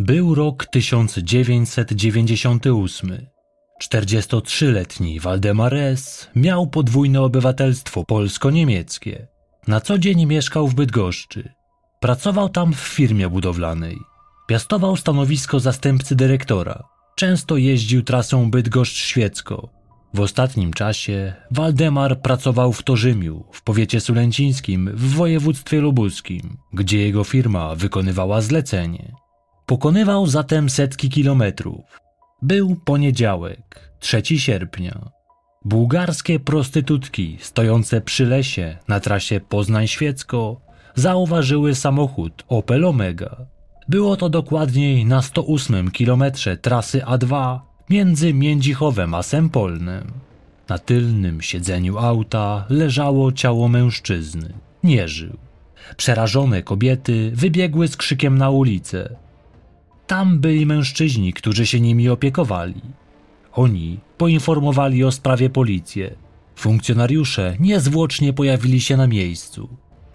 [0.00, 3.26] Był rok 1998.
[3.82, 6.30] 43-letni Waldemar S.
[6.36, 9.26] miał podwójne obywatelstwo polsko-niemieckie.
[9.66, 11.52] Na co dzień mieszkał w Bydgoszczy.
[12.00, 13.98] Pracował tam w firmie budowlanej.
[14.48, 16.84] Piastował stanowisko zastępcy dyrektora.
[17.16, 19.68] Często jeździł trasą Bydgoszcz-Świecko.
[20.14, 27.24] W ostatnim czasie Waldemar pracował w Torzymiu, w powiecie sulęcińskim, w województwie lubuskim, gdzie jego
[27.24, 29.27] firma wykonywała zlecenie.
[29.68, 32.00] Pokonywał zatem setki kilometrów.
[32.42, 35.10] Był poniedziałek, 3 sierpnia.
[35.64, 40.60] Bułgarskie prostytutki stojące przy lesie na trasie Poznań-Świecko
[40.94, 43.36] zauważyły samochód Opel Omega.
[43.88, 47.58] Było to dokładniej na 108 kilometrze trasy A2
[47.90, 50.12] między Międzichowem a Sempolnem.
[50.68, 54.52] Na tylnym siedzeniu auta leżało ciało mężczyzny.
[54.84, 55.36] Nie żył.
[55.96, 59.27] Przerażone kobiety wybiegły z krzykiem na ulicę.
[60.08, 62.80] Tam byli mężczyźni, którzy się nimi opiekowali.
[63.52, 66.14] Oni poinformowali o sprawie policję.
[66.56, 69.68] Funkcjonariusze niezwłocznie pojawili się na miejscu.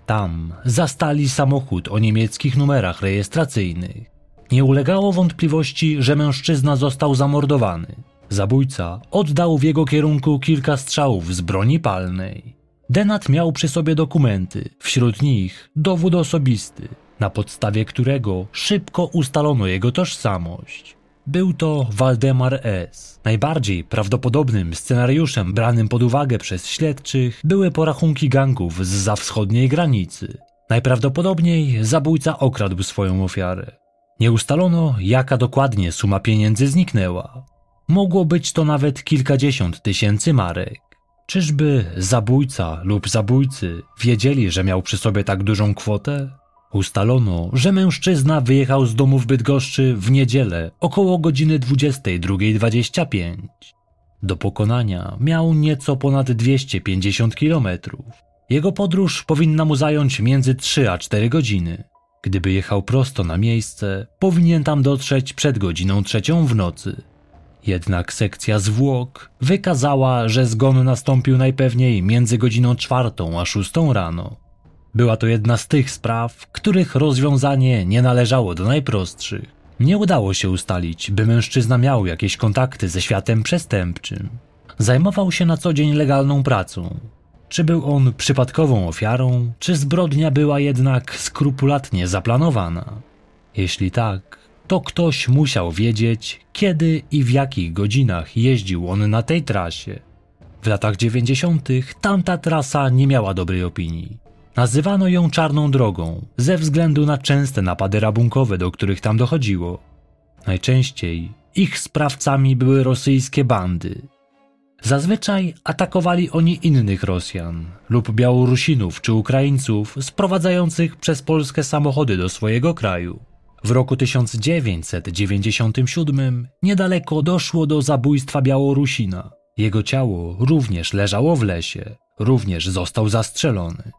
[0.05, 4.11] Tam zastali samochód o niemieckich numerach rejestracyjnych.
[4.51, 7.95] Nie ulegało wątpliwości, że mężczyzna został zamordowany.
[8.29, 12.55] Zabójca oddał w jego kierunku kilka strzałów z broni palnej.
[12.89, 16.87] Denat miał przy sobie dokumenty, wśród nich dowód osobisty,
[17.23, 20.97] na podstawie którego szybko ustalono jego tożsamość.
[21.27, 23.19] Był to Waldemar S.
[23.23, 30.37] Najbardziej prawdopodobnym scenariuszem branym pod uwagę przez śledczych były porachunki gangów z za wschodniej granicy.
[30.69, 33.71] Najprawdopodobniej zabójca okradł swoją ofiarę.
[34.19, 37.45] Nie ustalono, jaka dokładnie suma pieniędzy zniknęła.
[37.87, 40.79] Mogło być to nawet kilkadziesiąt tysięcy marek.
[41.27, 46.42] Czyżby zabójca lub zabójcy wiedzieli, że miał przy sobie tak dużą kwotę?
[46.73, 53.37] Ustalono, że mężczyzna wyjechał z domu w Bydgoszczy w niedzielę około godziny 22.25.
[54.23, 58.05] Do pokonania miał nieco ponad 250 kilometrów.
[58.49, 61.83] Jego podróż powinna mu zająć między 3 a 4 godziny.
[62.23, 67.01] Gdyby jechał prosto na miejsce, powinien tam dotrzeć przed godziną trzecią w nocy.
[67.67, 74.42] Jednak sekcja zwłok wykazała, że zgon nastąpił najpewniej między godziną czwartą a szóstą rano.
[74.95, 79.45] Była to jedna z tych spraw, których rozwiązanie nie należało do najprostszych.
[79.79, 84.29] Nie udało się ustalić, by mężczyzna miał jakieś kontakty ze światem przestępczym.
[84.77, 86.99] Zajmował się na co dzień legalną pracą.
[87.49, 92.85] Czy był on przypadkową ofiarą, czy zbrodnia była jednak skrupulatnie zaplanowana?
[93.57, 94.37] Jeśli tak,
[94.67, 99.99] to ktoś musiał wiedzieć, kiedy i w jakich godzinach jeździł on na tej trasie.
[100.61, 101.69] W latach 90.
[102.01, 104.22] tamta trasa nie miała dobrej opinii.
[104.55, 109.79] Nazywano ją czarną drogą ze względu na częste napady rabunkowe, do których tam dochodziło.
[110.47, 114.01] Najczęściej ich sprawcami były rosyjskie bandy.
[114.81, 122.73] Zazwyczaj atakowali oni innych Rosjan lub Białorusinów czy Ukraińców sprowadzających przez Polskę samochody do swojego
[122.73, 123.19] kraju.
[123.63, 129.31] W roku 1997 niedaleko doszło do zabójstwa Białorusina.
[129.57, 133.91] Jego ciało również leżało w lesie, również został zastrzelony.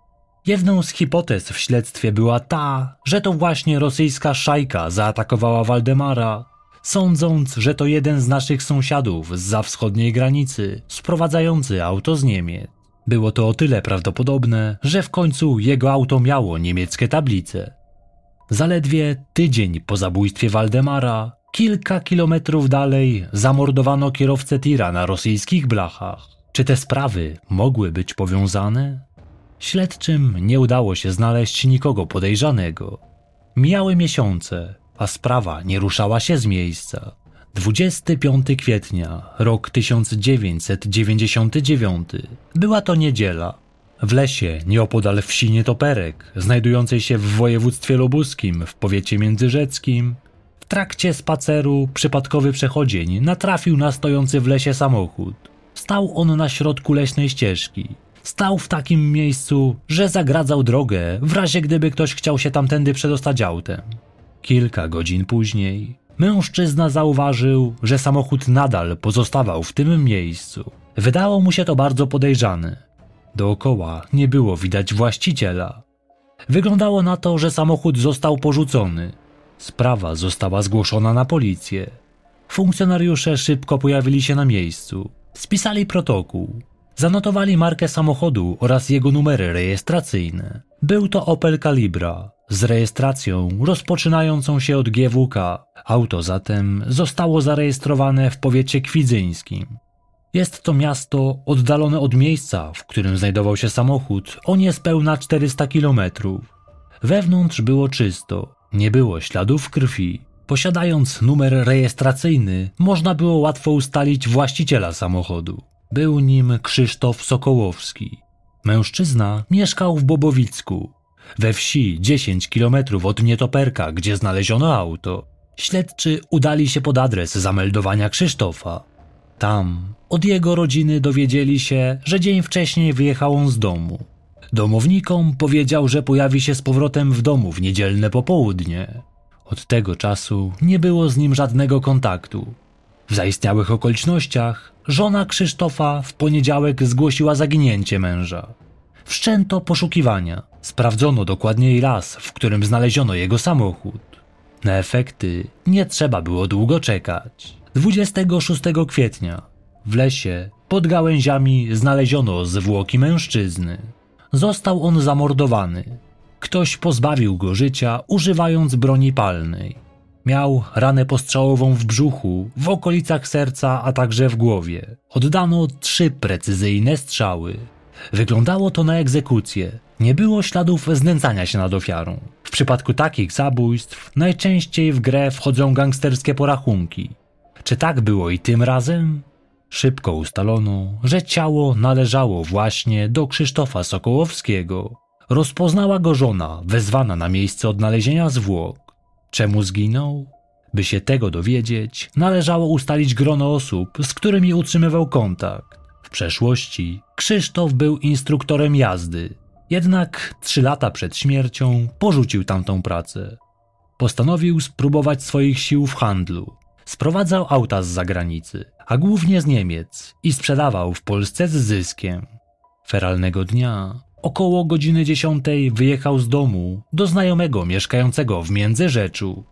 [0.47, 6.45] Jedną z hipotez w śledztwie była ta, że to właśnie rosyjska szajka zaatakowała Waldemara,
[6.83, 12.71] sądząc, że to jeden z naszych sąsiadów z za wschodniej granicy, sprowadzający auto z Niemiec.
[13.07, 17.75] Było to o tyle prawdopodobne, że w końcu jego auto miało niemieckie tablice.
[18.51, 26.29] Zaledwie tydzień po zabójstwie Waldemara, kilka kilometrów dalej, zamordowano kierowcę tira na rosyjskich blachach.
[26.53, 29.01] Czy te sprawy mogły być powiązane?
[29.65, 32.99] Śledczym nie udało się znaleźć nikogo podejrzanego.
[33.57, 37.13] Mijały miesiące, a sprawa nie ruszała się z miejsca.
[37.55, 42.09] 25 kwietnia, rok 1999.
[42.55, 43.59] Była to niedziela.
[44.03, 50.15] W lesie, nieopodal wsi Nietoperek, znajdującej się w województwie lubuskim, w powiecie międzyrzeckim,
[50.61, 55.35] w trakcie spaceru przypadkowy przechodzień natrafił na stojący w lesie samochód.
[55.75, 58.04] Stał on na środku leśnej ścieżki.
[58.25, 63.43] Stał w takim miejscu, że zagradzał drogę, w razie gdyby ktoś chciał się tamtędy przedostać
[63.43, 63.81] autem.
[64.43, 70.71] Kilka godzin później mężczyzna zauważył, że samochód nadal pozostawał w tym miejscu.
[70.97, 72.77] Wydało mu się to bardzo podejrzane.
[73.37, 75.83] Dookoła nie było widać właściciela.
[76.49, 79.13] Wyglądało na to, że samochód został porzucony.
[79.59, 81.91] Sprawa została zgłoszona na policję.
[82.49, 85.11] Funkcjonariusze szybko pojawili się na miejscu.
[85.35, 86.61] Spisali protokół.
[86.97, 90.63] Zanotowali markę samochodu oraz jego numery rejestracyjne.
[90.83, 92.31] Był to Opel Calibra.
[92.49, 95.35] z rejestracją rozpoczynającą się od GWK.
[95.85, 99.67] Auto zatem zostało zarejestrowane w powiecie kwidzyńskim.
[100.35, 106.41] Jest to miasto oddalone od miejsca, w którym znajdował się samochód, o niespełna 400 kilometrów.
[107.03, 110.21] Wewnątrz było czysto, nie było śladów krwi.
[110.47, 115.74] Posiadając numer rejestracyjny, można było łatwo ustalić właściciela samochodu.
[115.95, 118.19] Był nim Krzysztof Sokołowski.
[118.65, 120.91] Mężczyzna mieszkał w Bobowicku,
[121.39, 125.27] we wsi 10 kilometrów od Nietoperka, gdzie znaleziono auto.
[125.57, 128.85] Śledczy udali się pod adres zameldowania Krzysztofa.
[129.39, 134.05] Tam od jego rodziny dowiedzieli się, że dzień wcześniej wyjechał on z domu.
[134.53, 139.03] Domownikom powiedział, że pojawi się z powrotem w domu w niedzielne popołudnie.
[139.45, 142.55] Od tego czasu nie było z nim żadnego kontaktu.
[143.09, 148.47] W zaistniałych okolicznościach żona Krzysztofa w poniedziałek zgłosiła zaginięcie męża.
[149.05, 150.43] Wszczęto poszukiwania.
[150.63, 154.01] Sprawdzono dokładniej las, w którym znaleziono jego samochód.
[154.65, 157.55] Na efekty nie trzeba było długo czekać.
[157.75, 159.43] 26 kwietnia
[159.87, 163.79] w lesie pod gałęziami znaleziono zwłoki mężczyzny.
[164.33, 165.99] Został on zamordowany.
[166.41, 169.84] Ktoś pozbawił go życia używając broni palnej.
[170.27, 174.97] Miał ranę postrzałową w brzuchu, w okolicach serca, a także w głowie.
[175.11, 177.57] Oddano trzy precyzyjne strzały.
[178.13, 179.79] Wyglądało to na egzekucję.
[180.01, 182.21] Nie było śladów znęcania się nad ofiarą.
[182.45, 187.11] W przypadku takich zabójstw najczęściej w grę wchodzą gangsterskie porachunki.
[187.65, 189.23] Czy tak było i tym razem?
[189.71, 194.95] Szybko ustalono, że ciało należało właśnie do Krzysztofa Sokołowskiego.
[195.31, 198.84] Rozpoznała go żona, wezwana na miejsce odnalezienia zwłok.
[199.35, 200.27] Czemu zginął?
[200.75, 205.79] By się tego dowiedzieć, należało ustalić grono osób, z którymi utrzymywał kontakt.
[206.03, 209.35] W przeszłości Krzysztof był instruktorem jazdy,
[209.71, 213.37] jednak trzy lata przed śmiercią porzucił tamtą pracę.
[213.99, 216.57] Postanowił spróbować swoich sił w handlu.
[216.85, 222.27] Sprowadzał auta z zagranicy, a głównie z Niemiec i sprzedawał w Polsce z zyskiem.
[222.89, 229.45] Feralnego dnia, około godziny dziesiątej, wyjechał z domu do znajomego mieszkającego w Międzyrzeczu.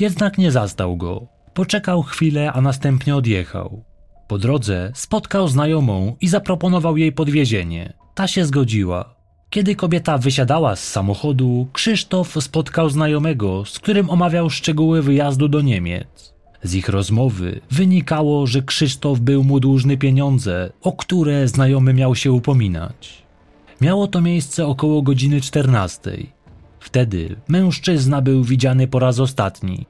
[0.00, 1.26] Jednak nie zastał go.
[1.54, 3.84] Poczekał chwilę, a następnie odjechał.
[4.28, 7.92] Po drodze spotkał znajomą i zaproponował jej podwiezienie.
[8.14, 9.14] Ta się zgodziła.
[9.50, 16.34] Kiedy kobieta wysiadała z samochodu, Krzysztof spotkał znajomego, z którym omawiał szczegóły wyjazdu do Niemiec.
[16.62, 22.32] Z ich rozmowy wynikało, że Krzysztof był mu dłużny pieniądze, o które znajomy miał się
[22.32, 23.21] upominać.
[23.82, 26.26] Miało to miejsce około godziny 14.
[26.80, 29.86] Wtedy mężczyzna był widziany po raz ostatni.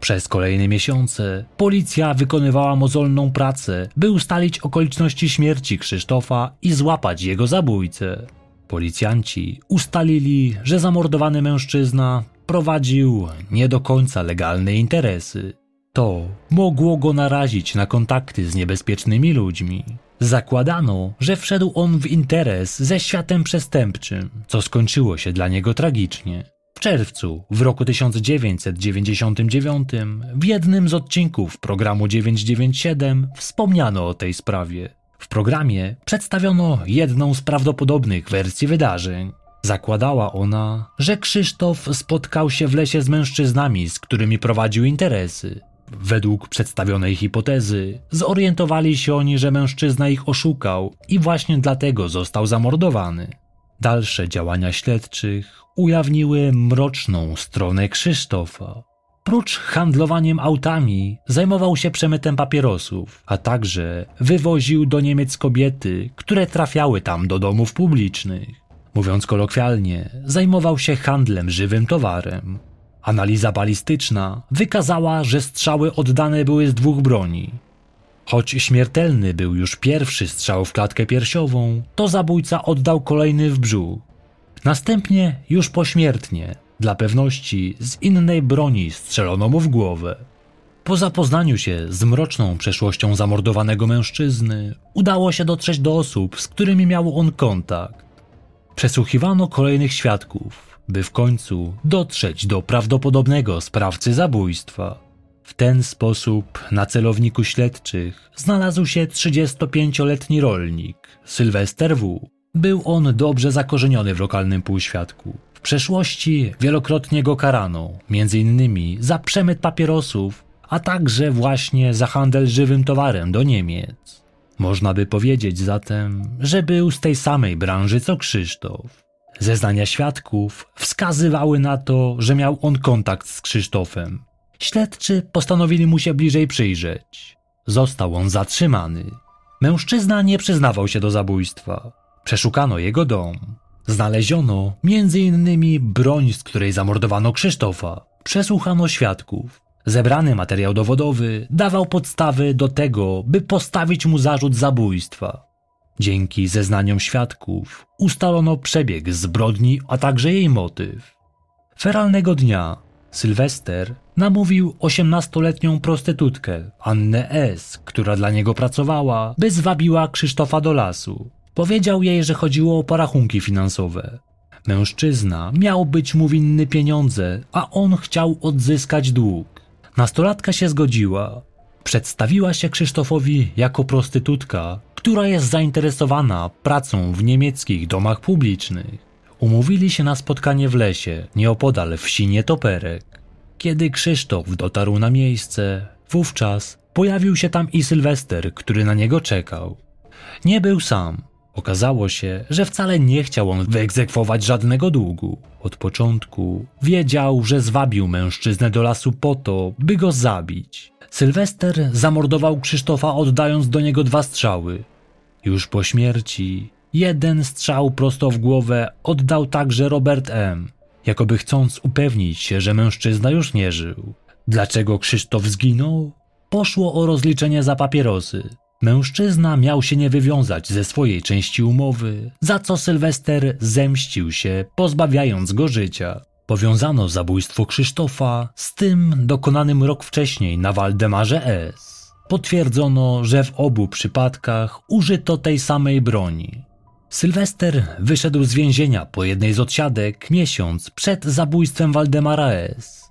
[0.00, 7.46] Przez kolejne miesiące policja wykonywała mozolną pracę, by ustalić okoliczności śmierci Krzysztofa i złapać jego
[7.46, 8.26] zabójcę.
[8.68, 15.52] Policjanci ustalili, że zamordowany mężczyzna prowadził nie do końca legalne interesy.
[15.92, 19.84] To mogło go narazić na kontakty z niebezpiecznymi ludźmi.
[20.20, 26.44] Zakładano, że wszedł on w interes ze światem przestępczym, co skończyło się dla niego tragicznie.
[26.74, 29.88] W czerwcu w roku 1999
[30.34, 34.88] w jednym z odcinków programu 997 wspomniano o tej sprawie.
[35.18, 39.32] W programie przedstawiono jedną z prawdopodobnych wersji wydarzeń.
[39.62, 45.60] Zakładała ona, że Krzysztof spotkał się w lesie z mężczyznami, z którymi prowadził interesy.
[45.90, 53.36] Według przedstawionej hipotezy zorientowali się oni, że mężczyzna ich oszukał i właśnie dlatego został zamordowany.
[53.80, 58.82] Dalsze działania śledczych ujawniły mroczną stronę Krzysztofa.
[59.24, 67.00] Prócz handlowaniem autami, zajmował się przemytem papierosów, a także wywoził do Niemiec kobiety, które trafiały
[67.00, 68.48] tam do domów publicznych.
[68.94, 72.58] Mówiąc kolokwialnie, zajmował się handlem żywym towarem.
[73.02, 77.50] Analiza balistyczna wykazała, że strzały oddane były z dwóch broni.
[78.26, 83.98] Choć śmiertelny był już pierwszy strzał w klatkę piersiową, to zabójca oddał kolejny w brzuch.
[84.64, 90.16] Następnie, już pośmiertnie, dla pewności z innej broni strzelono mu w głowę.
[90.84, 96.86] Po zapoznaniu się z mroczną przeszłością zamordowanego mężczyzny, udało się dotrzeć do osób, z którymi
[96.86, 98.04] miał on kontakt.
[98.74, 104.98] Przesłuchiwano kolejnych świadków, by w końcu dotrzeć do prawdopodobnego sprawcy zabójstwa.
[105.42, 112.28] W ten sposób na celowniku śledczych znalazł się 35-letni rolnik Sylwester W.
[112.54, 115.36] Był on dobrze zakorzeniony w lokalnym półświadku.
[115.54, 118.96] W przeszłości wielokrotnie go karano, m.in.
[119.00, 124.22] za przemyt papierosów, a także właśnie za handel żywym towarem do Niemiec.
[124.58, 129.09] Można by powiedzieć zatem, że był z tej samej branży co Krzysztof.
[129.40, 134.24] Zeznania świadków wskazywały na to, że miał on kontakt z Krzysztofem.
[134.58, 137.36] Śledczy postanowili mu się bliżej przyjrzeć.
[137.66, 139.04] Został on zatrzymany.
[139.60, 141.92] Mężczyzna nie przyznawał się do zabójstwa.
[142.24, 143.36] Przeszukano jego dom.
[143.86, 145.92] Znaleziono m.in.
[145.92, 148.00] broń, z której zamordowano Krzysztofa.
[148.24, 149.60] Przesłuchano świadków.
[149.86, 155.49] Zebrany materiał dowodowy dawał podstawy do tego, by postawić mu zarzut zabójstwa.
[156.00, 161.14] Dzięki zeznaniom świadków ustalono przebieg zbrodni, a także jej motyw.
[161.78, 162.76] Feralnego dnia
[163.10, 171.30] Sylwester namówił osiemnastoletnią prostytutkę Annę S., która dla niego pracowała, by zwabiła Krzysztofa do lasu.
[171.54, 174.18] Powiedział jej, że chodziło o porachunki finansowe.
[174.66, 179.60] Mężczyzna miał być mu winny pieniądze, a on chciał odzyskać dług.
[179.96, 181.42] Nastolatka się zgodziła.
[181.84, 188.98] Przedstawiła się Krzysztofowi jako prostytutka, która jest zainteresowana pracą w niemieckich domach publicznych.
[189.38, 193.04] Umówili się na spotkanie w lesie, nieopodal wsi Nietoperek.
[193.58, 199.76] Kiedy Krzysztof dotarł na miejsce, wówczas pojawił się tam i Sylwester, który na niego czekał.
[200.44, 201.22] Nie był sam.
[201.54, 205.38] Okazało się, że wcale nie chciał on wyegzekwować żadnego długu.
[205.62, 210.92] Od początku wiedział, że zwabił mężczyznę do lasu po to, by go zabić.
[211.10, 214.84] Sylwester zamordował Krzysztofa, oddając do niego dwa strzały.
[215.44, 220.68] Już po śmierci jeden strzał prosto w głowę oddał także Robert M.,
[221.06, 224.14] jakoby chcąc upewnić się, że mężczyzna już nie żył.
[224.48, 226.12] Dlaczego Krzysztof zginął?
[226.50, 228.48] Poszło o rozliczenie za papierosy.
[228.82, 235.52] Mężczyzna miał się nie wywiązać ze swojej części umowy, za co Sylwester zemścił się, pozbawiając
[235.52, 236.20] go życia.
[236.50, 242.12] Powiązano zabójstwo Krzysztofa z tym dokonanym rok wcześniej na Waldemarze S.
[242.28, 246.64] Potwierdzono, że w obu przypadkach użyto tej samej broni.
[247.10, 253.10] Sylwester wyszedł z więzienia po jednej z odsiadek miesiąc przed zabójstwem Waldemara S.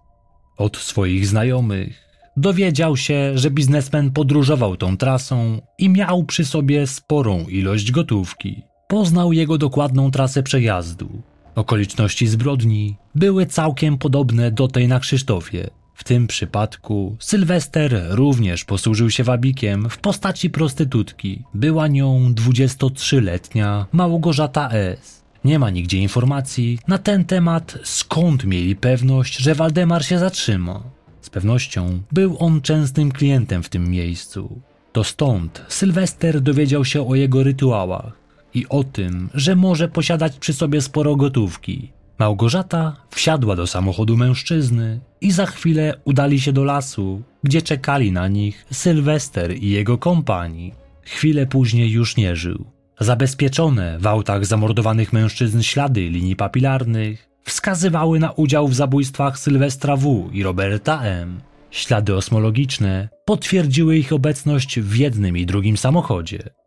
[0.58, 2.00] Od swoich znajomych
[2.38, 8.63] dowiedział się, że biznesmen podróżował tą trasą i miał przy sobie sporą ilość gotówki.
[8.88, 11.22] Poznał jego dokładną trasę przejazdu.
[11.55, 15.69] Okoliczności zbrodni były całkiem podobne do tej na Krzysztofie.
[15.93, 21.43] W tym przypadku Sylwester również posłużył się wabikiem w postaci prostytutki.
[21.53, 25.23] Była nią 23-letnia Małgorzata S.
[25.43, 30.83] Nie ma nigdzie informacji na ten temat, skąd mieli pewność, że Waldemar się zatrzyma.
[31.21, 34.61] Z pewnością był on częstym klientem w tym miejscu.
[34.91, 38.18] To stąd Sylwester dowiedział się o jego rytuałach
[38.59, 41.91] i o tym, że może posiadać przy sobie sporo gotówki.
[42.19, 48.27] Małgorzata wsiadła do samochodu mężczyzny i za chwilę udali się do lasu, gdzie czekali na
[48.27, 50.73] nich Sylwester i jego kompanii.
[51.01, 52.65] Chwilę później już nie żył.
[52.99, 60.29] Zabezpieczone w autach zamordowanych mężczyzn ślady linii papilarnych wskazywały na udział w zabójstwach Sylwestra W.
[60.33, 61.41] i Roberta M.
[61.71, 66.58] Ślady osmologiczne potwierdziły ich obecność w jednym i drugim samochodzie.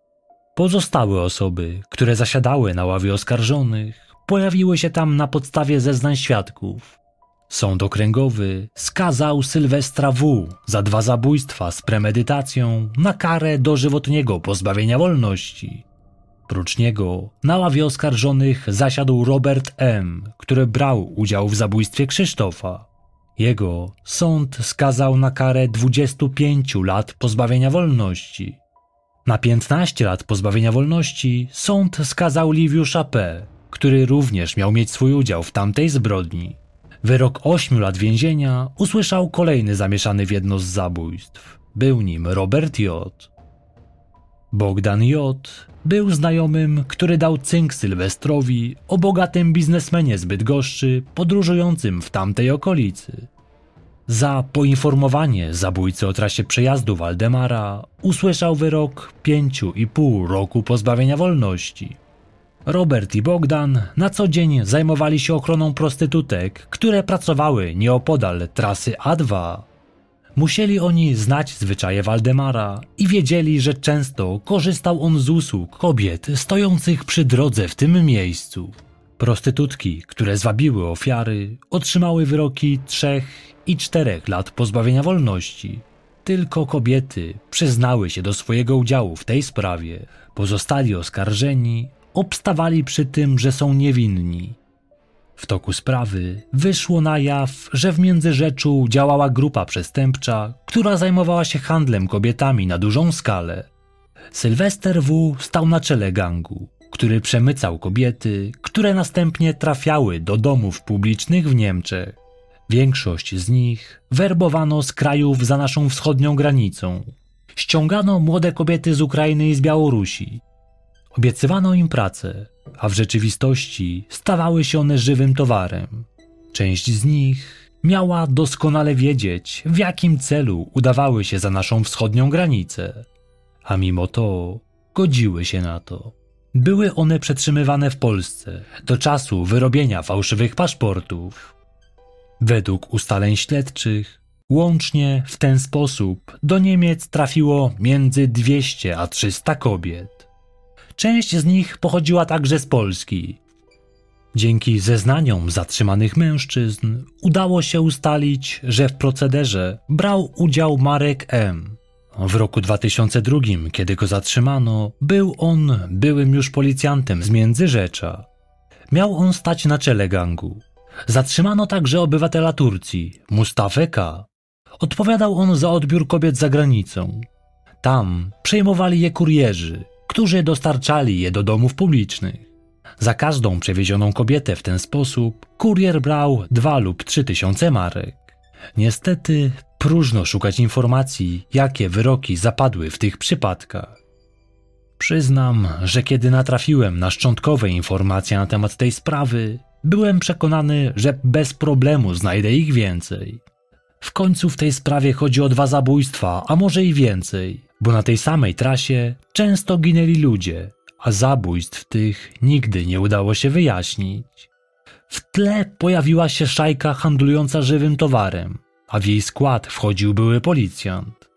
[0.55, 6.99] Pozostałe osoby, które zasiadały na ławie oskarżonych, pojawiły się tam na podstawie zeznań świadków.
[7.49, 10.49] Sąd okręgowy skazał Sylwestra W.
[10.67, 15.85] za dwa zabójstwa z premedytacją na karę dożywotniego pozbawienia wolności.
[16.49, 22.85] Prócz niego na ławie oskarżonych zasiadł Robert M., który brał udział w zabójstwie Krzysztofa.
[23.39, 28.62] Jego sąd skazał na karę 25 lat pozbawienia wolności.
[29.27, 35.43] Na 15 lat pozbawienia wolności sąd skazał Liviusza P., który również miał mieć swój udział
[35.43, 36.57] w tamtej zbrodni.
[37.05, 41.59] Wyrok 8 lat więzienia usłyszał kolejny zamieszany w jedno z zabójstw.
[41.75, 43.31] Był nim Robert J.
[44.53, 45.67] Bogdan J.
[45.85, 53.27] był znajomym, który dał cynk Sylwestrowi o bogatym biznesmenie z Bydgoszczy podróżującym w tamtej okolicy.
[54.13, 61.97] Za poinformowanie zabójcy o trasie przejazdu Waldemara usłyszał wyrok 5,5 roku pozbawienia wolności.
[62.67, 69.59] Robert i Bogdan na co dzień zajmowali się ochroną prostytutek, które pracowały nieopodal trasy A2.
[70.37, 77.05] Musieli oni znać zwyczaje Waldemara i wiedzieli, że często korzystał on z usług kobiet stojących
[77.05, 78.71] przy drodze w tym miejscu.
[79.23, 83.25] Prostytutki, które zwabiły ofiary, otrzymały wyroki trzech
[83.67, 85.81] i czterech lat pozbawienia wolności.
[86.25, 90.07] Tylko kobiety przyznały się do swojego udziału w tej sprawie.
[90.35, 94.55] Pozostali oskarżeni obstawali przy tym, że są niewinni.
[95.37, 101.59] W toku sprawy wyszło na jaw, że w Międzyrzeczu działała grupa przestępcza, która zajmowała się
[101.59, 103.69] handlem kobietami na dużą skalę.
[104.33, 105.37] Sylwester W.
[105.39, 106.69] stał na czele gangu.
[106.93, 112.17] Który przemycał kobiety, które następnie trafiały do domów publicznych w Niemczech.
[112.71, 117.05] Większość z nich werbowano z krajów za naszą wschodnią granicą.
[117.57, 120.41] Ściągano młode kobiety z Ukrainy i z Białorusi.
[121.11, 122.47] Obiecywano im pracę,
[122.79, 126.05] a w rzeczywistości stawały się one żywym towarem.
[126.53, 133.05] Część z nich miała doskonale wiedzieć, w jakim celu udawały się za naszą wschodnią granicę,
[133.65, 134.59] a mimo to
[134.95, 136.22] godziły się na to.
[136.55, 141.55] Były one przetrzymywane w Polsce do czasu wyrobienia fałszywych paszportów.
[142.41, 150.29] Według ustaleń śledczych, łącznie w ten sposób do Niemiec trafiło między 200 a 300 kobiet.
[150.97, 153.39] Część z nich pochodziła także z Polski.
[154.37, 161.77] Dzięki zeznaniom zatrzymanych mężczyzn udało się ustalić, że w procederze brał udział Marek M.
[162.19, 163.39] W roku 2002,
[163.73, 168.25] kiedy go zatrzymano, był on byłym już policjantem z Międzyrzecza.
[168.93, 170.61] Miał on stać na czele gangu.
[171.07, 174.25] Zatrzymano także obywatela Turcji, Mustafę K.
[174.81, 177.21] Odpowiadał on za odbiór kobiet za granicą.
[177.83, 182.53] Tam przejmowali je kurierzy, którzy dostarczali je do domów publicznych.
[182.99, 188.17] Za każdą przewiezioną kobietę w ten sposób kurier brał dwa lub trzy tysiące marek.
[188.77, 189.51] Niestety
[189.83, 194.03] próżno szukać informacji, jakie wyroki zapadły w tych przypadkach.
[194.99, 201.55] Przyznam, że kiedy natrafiłem na szczątkowe informacje na temat tej sprawy, byłem przekonany, że bez
[201.55, 203.41] problemu znajdę ich więcej.
[204.01, 208.03] W końcu w tej sprawie chodzi o dwa zabójstwa, a może i więcej, bo na
[208.03, 214.51] tej samej trasie często ginęli ludzie, a zabójstw tych nigdy nie udało się wyjaśnić.
[215.09, 218.59] W tle pojawiła się szajka handlująca żywym towarem,
[218.93, 221.29] a w jej skład wchodził były policjant.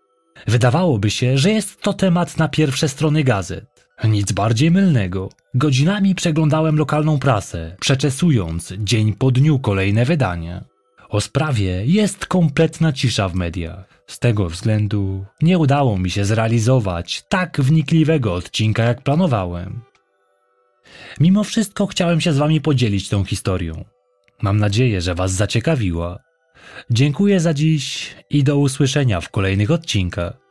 [0.47, 3.87] Wydawałoby się, że jest to temat na pierwsze strony gazet.
[4.03, 5.29] Nic bardziej mylnego.
[5.53, 10.63] Godzinami przeglądałem lokalną prasę, przeczesując dzień po dniu kolejne wydania.
[11.09, 14.03] O sprawie jest kompletna cisza w mediach.
[14.07, 19.81] Z tego względu nie udało mi się zrealizować tak wnikliwego odcinka, jak planowałem.
[21.19, 23.85] Mimo wszystko chciałem się z Wami podzielić tą historią.
[24.41, 26.19] Mam nadzieję, że Was zaciekawiła.
[26.89, 30.44] Dziękuję za dziś i do usłyszenia w kolejnych odcinkach.